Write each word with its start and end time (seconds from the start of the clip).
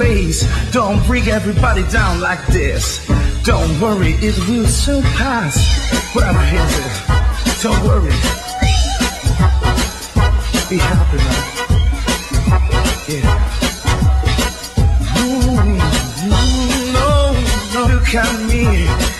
face. 0.00 0.40
Don't 0.72 1.04
bring 1.06 1.28
everybody 1.28 1.82
down 1.90 2.20
like 2.20 2.44
this. 2.46 3.06
Don't 3.44 3.78
worry, 3.80 4.12
it 4.28 4.36
will 4.48 4.66
soon 4.66 5.02
pass. 5.02 5.54
Whatever 6.14 6.42
is 6.60 6.74
it, 6.86 6.94
don't 7.62 7.82
worry. 7.84 8.14
Be 10.70 10.78
happy 10.78 11.18
now. 11.28 11.60
Yeah. 13.10 13.26
Mm, 15.20 15.78
no, 16.96 17.12
no, 17.74 17.94
look 17.94 18.14
at 18.14 18.32
me. 18.48 19.19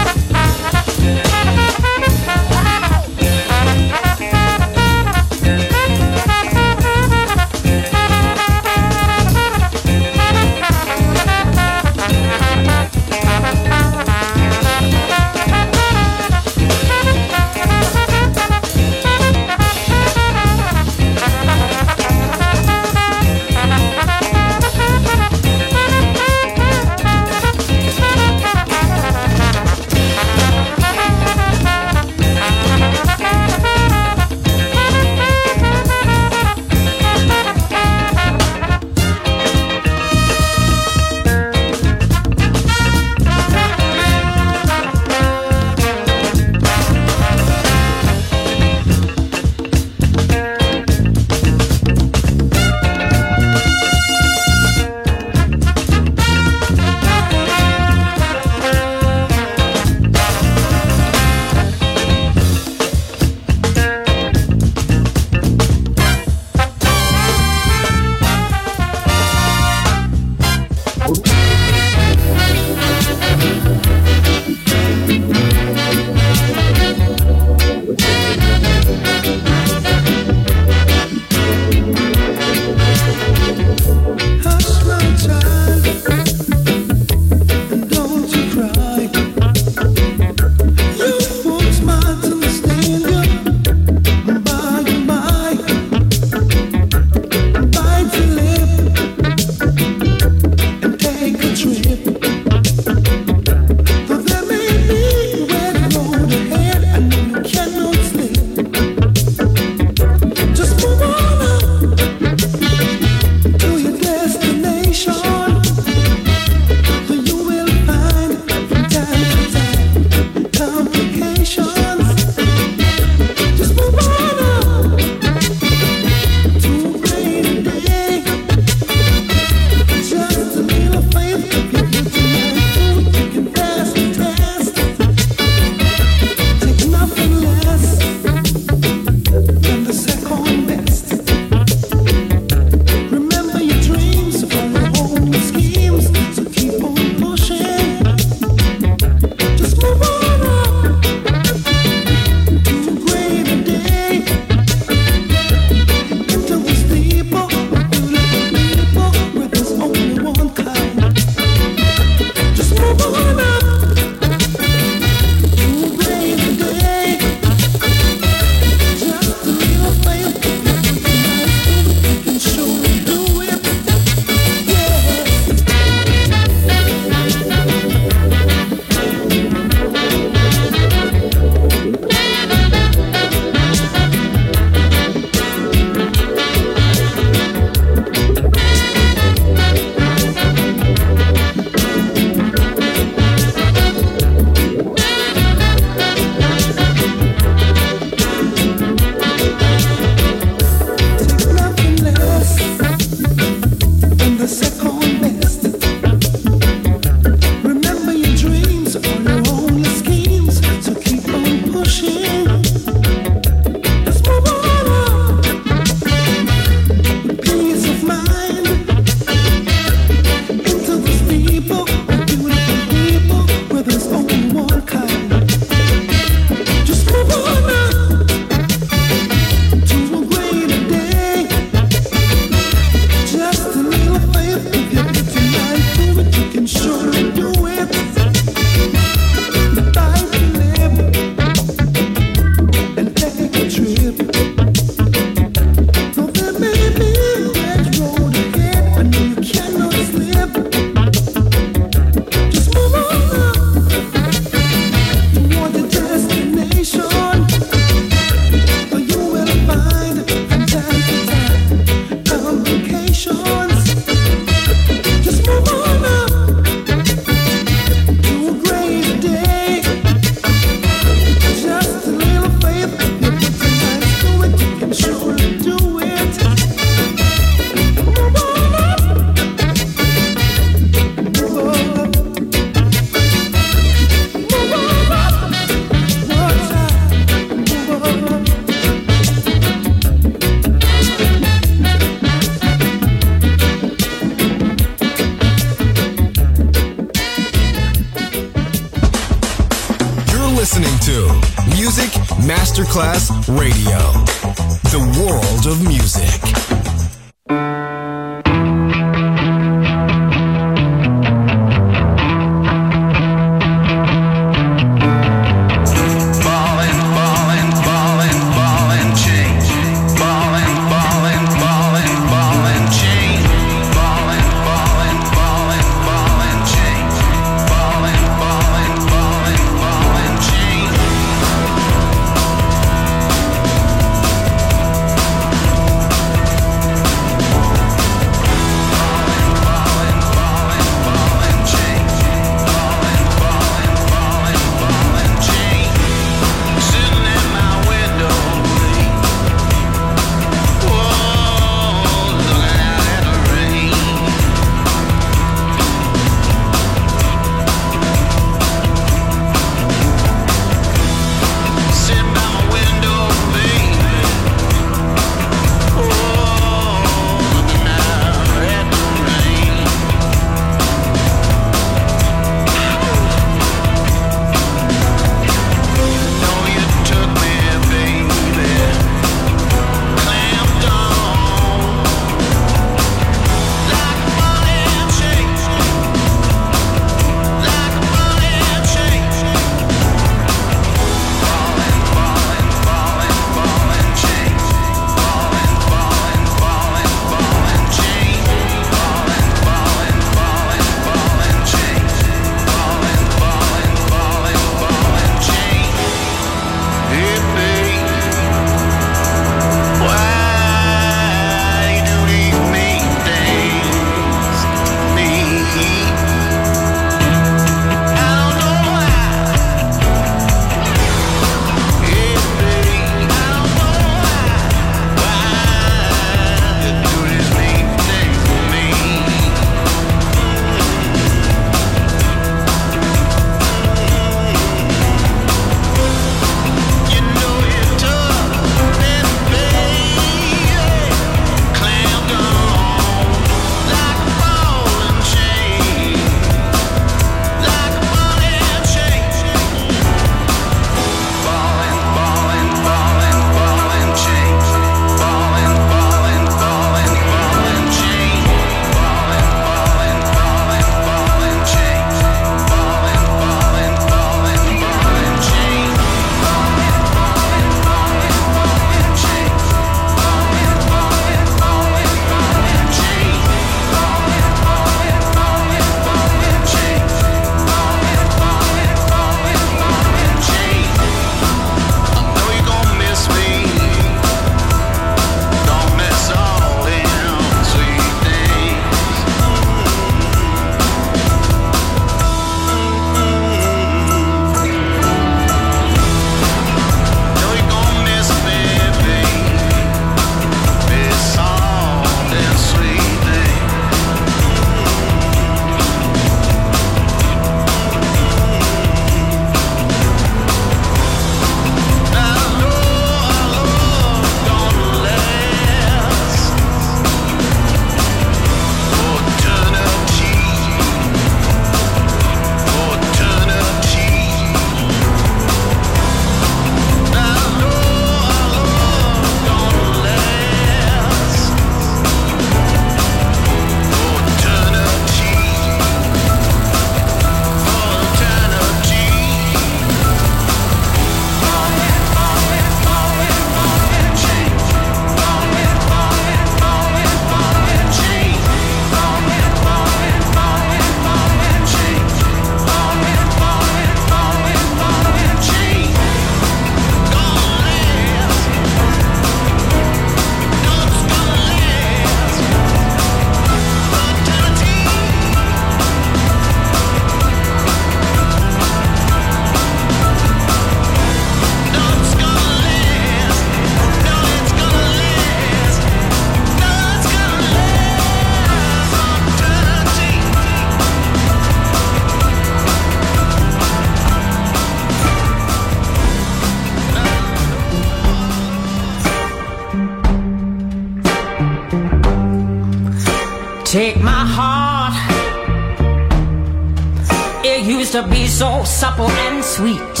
used 597.92 598.04
to 598.04 598.10
be 598.10 598.26
so 598.26 598.62
supple 598.62 599.10
and 599.10 599.44
sweet, 599.44 600.00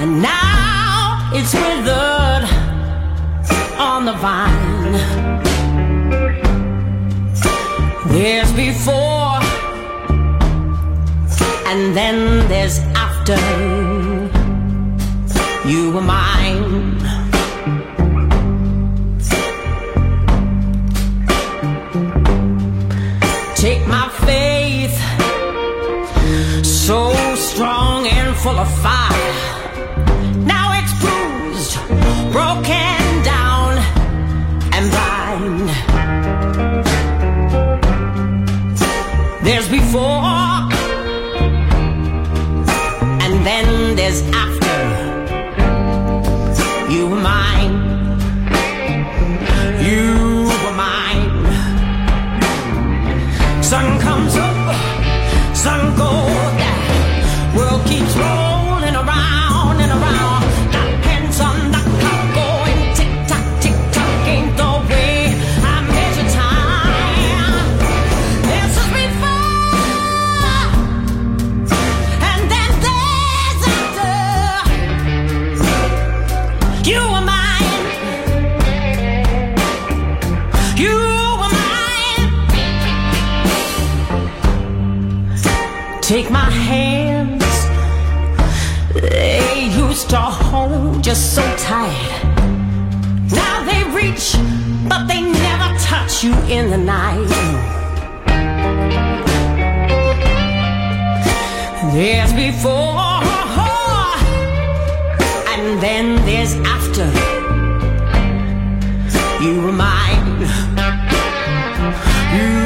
and 0.00 0.20
now 0.20 1.30
it's 1.32 1.54
withered 1.54 2.44
on 3.78 4.04
the 4.04 4.12
vine. 4.12 4.92
There's 8.08 8.52
before, 8.52 9.40
and 11.70 11.96
then 11.96 12.46
there's 12.48 12.80
after. 12.94 13.38
You 15.66 15.90
were 15.92 16.02
mine. 16.02 16.95
qualified. 28.56 29.05
Take 86.06 86.30
my 86.30 86.48
hands, 86.48 87.42
they 88.94 89.68
used 89.76 90.08
to 90.10 90.18
hold 90.18 91.02
just 91.02 91.34
so 91.34 91.42
tight. 91.56 92.22
Now 93.32 93.64
they 93.64 93.82
reach, 93.90 94.36
but 94.88 95.08
they 95.08 95.20
never 95.20 95.76
touch 95.80 96.22
you 96.22 96.32
in 96.48 96.70
the 96.70 96.78
night. 96.78 97.26
There's 101.92 102.32
before, 102.34 103.24
and 105.50 105.82
then 105.82 106.24
there's 106.24 106.54
after. 106.76 107.10
You 109.42 109.60
remind 109.60 110.40
you. 112.32 112.65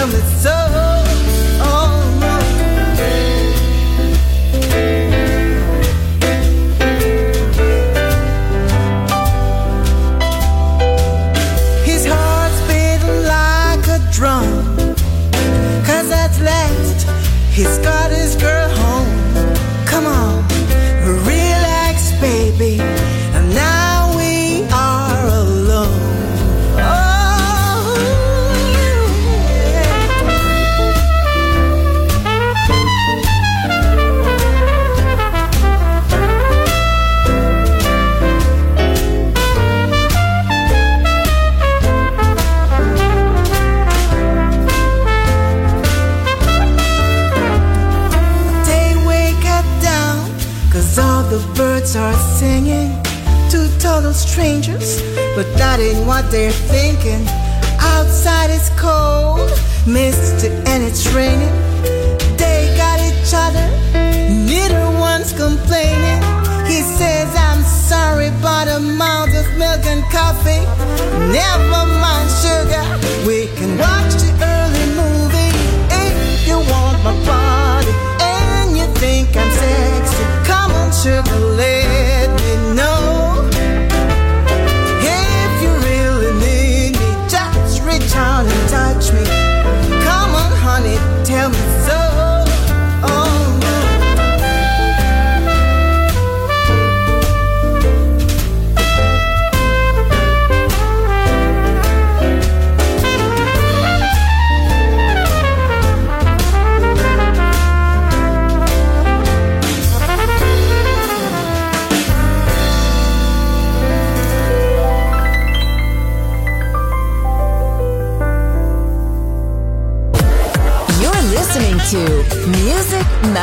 damn, 0.00 0.14
it's 0.14 0.42
so 0.42 0.59
they're 56.30 56.52
thinking. 56.52 57.26
Outside 57.80 58.50
it's 58.50 58.70
cold, 58.80 59.50
misty, 59.86 60.48
and 60.70 60.82
it's 60.84 61.06
raining. 61.12 61.54
They 62.36 62.72
got 62.76 63.00
each 63.00 63.32
other, 63.34 63.66
neither 64.46 64.86
one's 64.98 65.32
complaining. 65.32 66.22
He 66.66 66.82
says, 66.82 67.28
I'm 67.36 67.62
sorry, 67.62 68.30
but 68.40 68.68
a 68.68 68.78
mouth 68.78 69.34
of 69.34 69.46
milk 69.58 69.84
and 69.86 70.04
coffee 70.12 70.62
never 71.32 71.89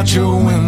Out 0.00 0.14
your 0.14 0.34
window 0.34 0.59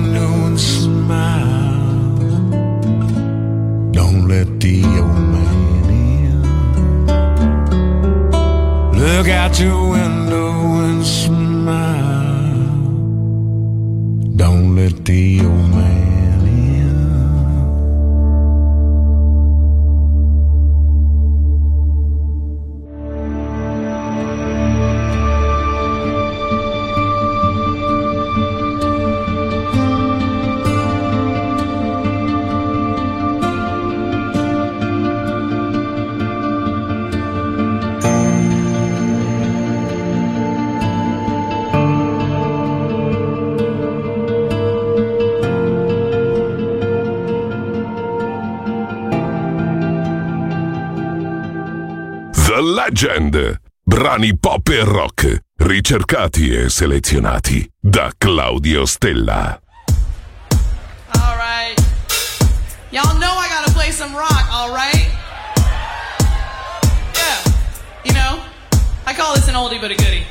Legend. 53.03 53.61
Brani 53.85 54.39
pop 54.39 54.69
e 54.69 54.85
rock, 54.85 55.39
ricercati 55.57 56.55
e 56.55 56.69
selezionati 56.69 57.69
da 57.81 58.13
Claudio 58.17 58.87
Stella. 58.87 59.61
All 61.11 61.37
right. 61.37 61.77
Y'all 62.91 63.19
know 63.19 63.37
I 63.37 63.49
gotta 63.49 63.73
play 63.73 63.91
some 63.91 64.15
rock, 64.15 64.47
all 64.53 64.73
right? 64.73 65.11
Yeah. 67.17 67.43
You 68.05 68.13
know, 68.13 68.39
I 69.05 69.15
call 69.15 69.35
this 69.35 69.49
an 69.49 69.57
oldie 69.57 69.81
but 69.81 69.91
a 69.91 69.97
goodie. 69.97 70.25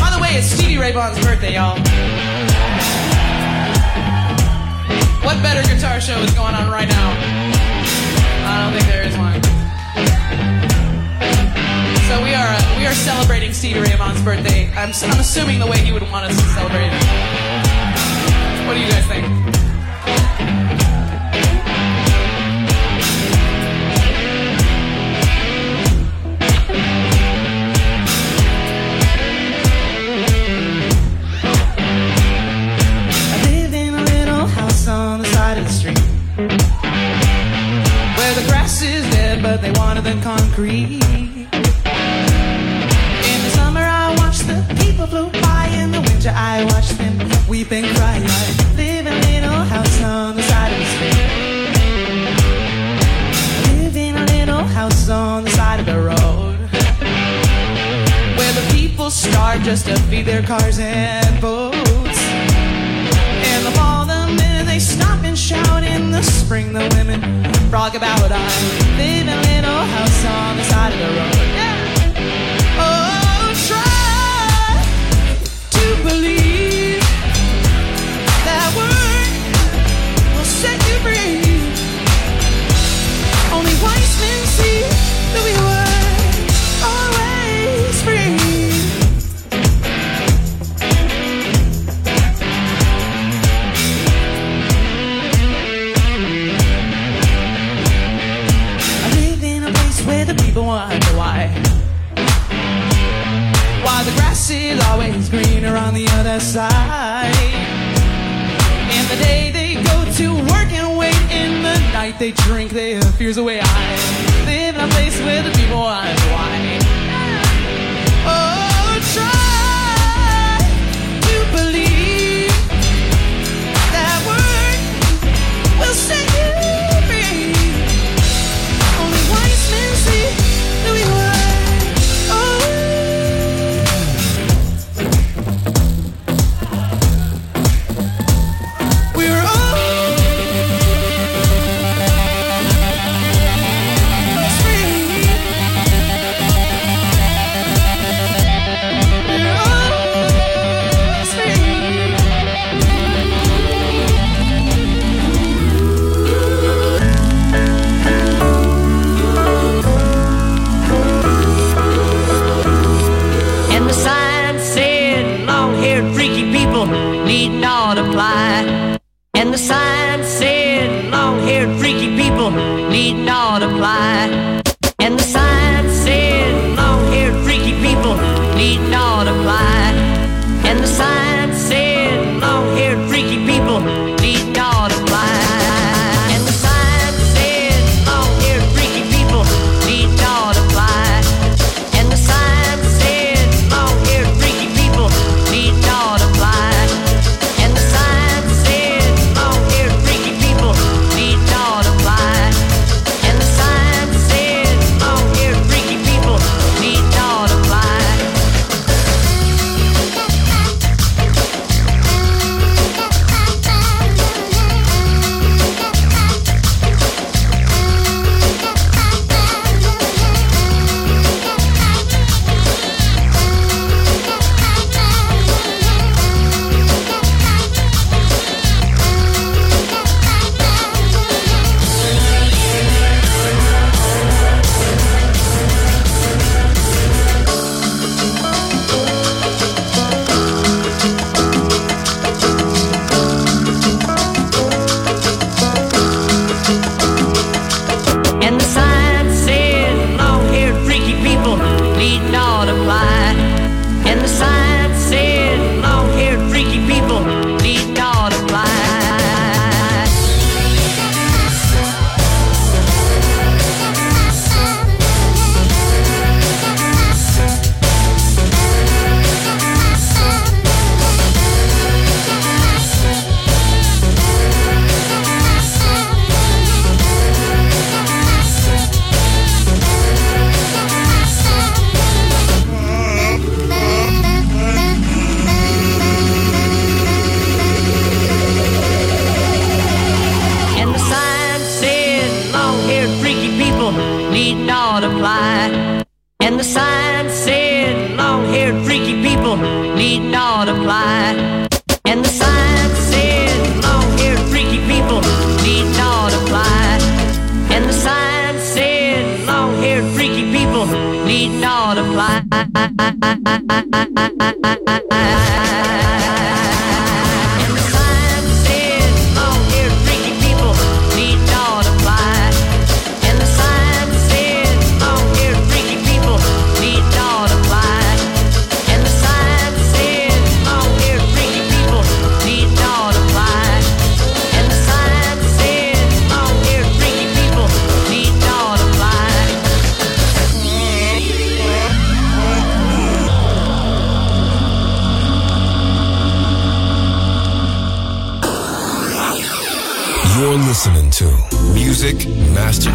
By 0.00 0.10
the 0.10 0.20
way, 0.22 0.38
it's 0.38 0.46
Stevie 0.46 0.78
Ray 0.78 0.92
Vaughan's 0.92 1.22
birthday, 1.22 1.52
y'all. 1.52 1.91
What 5.22 5.42
better 5.42 5.62
guitar 5.62 6.00
show 6.00 6.18
is 6.18 6.34
going 6.34 6.54
on 6.54 6.70
right 6.70 6.88
now? 6.88 7.08
I 8.44 8.64
don't 8.64 8.72
think 8.74 8.86
there 8.90 9.04
is 9.06 9.16
one. 9.16 9.40
So 12.08 12.22
we 12.22 12.34
are 12.34 12.50
uh, 12.50 12.78
we 12.78 12.86
are 12.86 12.92
celebrating 12.92 13.52
Stevie 13.52 13.80
Ray 13.80 13.96
Vaughan's 13.96 14.22
birthday. 14.22 14.68
I'm, 14.74 14.90
I'm 14.90 15.20
assuming 15.20 15.60
the 15.60 15.66
way 15.66 15.78
he 15.78 15.92
would 15.92 16.02
want 16.02 16.26
us 16.26 16.36
to 16.36 16.42
celebrate 16.50 16.90
it. 16.90 17.02
What 18.66 18.74
do 18.74 18.80
you 18.80 18.88
guys 18.90 19.06
think? 19.06 19.41
They 39.62 39.70
wanted 39.78 40.02
the 40.02 40.20
concrete. 40.22 41.00
In 43.30 43.38
the 43.44 43.50
summer, 43.54 43.80
I 43.80 44.12
watch 44.18 44.40
the 44.40 44.58
people 44.80 45.06
float 45.06 45.32
by. 45.34 45.68
In 45.72 45.92
the 45.92 46.00
winter, 46.00 46.32
I 46.34 46.64
watch 46.64 46.88
them 46.90 47.16
weep 47.48 47.70
and 47.70 47.86
cry. 47.96 48.20
I 48.20 48.46
live 48.76 49.06
in 49.06 49.06
a 49.06 49.14
little 49.30 49.62
house 49.74 50.02
on 50.02 50.34
the 50.34 50.42
side 50.42 50.72
of 50.72 50.78
the 50.82 50.86
street. 50.94 51.14
Live 53.68 53.96
in 53.96 54.16
a 54.16 54.24
little 54.34 54.64
house 54.64 55.08
on 55.08 55.44
the 55.44 55.50
side 55.50 55.78
of 55.78 55.86
the 55.86 56.00
road 56.10 56.58
where 58.36 58.52
the 58.52 58.66
people 58.72 59.10
starve 59.10 59.62
just 59.62 59.86
to 59.86 59.96
feed 60.10 60.26
their 60.26 60.42
cars 60.42 60.80
and 60.80 61.40
boats. 61.40 62.20
In 63.52 63.62
the 63.62 63.70
fall, 63.76 64.06
the 64.06 64.26
men 64.36 64.66
they 64.66 64.80
stop 64.80 65.22
and 65.22 65.38
shout. 65.38 65.84
In 65.84 66.10
the 66.10 66.22
spring, 66.22 66.72
the 66.72 66.88
women 66.96 67.42
brag 67.72 67.94
about 67.94 68.30
I 68.30 68.36
live 68.98 69.28
in 69.28 69.41
on 70.24 70.56
the 70.56 70.64
side 70.64 70.92
of 70.92 70.98
the 70.98 71.10
road. 71.18 71.36
Oh, 72.78 73.52
try 73.68 74.82
to 75.76 75.84
believe 76.02 77.02
that 78.46 78.68
will 78.76 80.44
set 80.44 80.78
you 80.88 80.96
free. 81.04 81.42
Only 83.52 83.74
wise 83.82 84.14
men 84.20 84.40
see 84.56 84.78
that 85.32 85.42
we 85.44 85.71
grass 104.52 104.78
is 104.78 104.84
always 104.86 105.28
greener 105.28 105.76
on 105.76 105.94
the 105.94 106.06
other 106.12 106.40
side. 106.40 107.32
In 108.90 109.08
the 109.08 109.22
day 109.22 109.50
they 109.50 109.74
go 109.74 110.04
to 110.16 110.34
work 110.52 110.72
and 110.72 110.98
wait, 110.98 111.16
in 111.30 111.62
the 111.62 111.78
night 111.92 112.18
they 112.18 112.32
drink 112.32 112.70
their 112.70 113.00
fears 113.02 113.36
away. 113.36 113.60
I 113.62 114.44
live 114.46 114.74
in 114.76 114.80
a 114.80 114.88
place 114.88 115.18
where 115.20 115.42
the 115.42 115.50
people 115.50 115.78
are 115.78 116.04
why. 116.04 117.01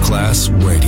Class 0.08 0.48
Radio. 0.64 0.87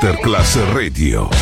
Masterclass 0.00 0.56
Radio. 0.72 1.39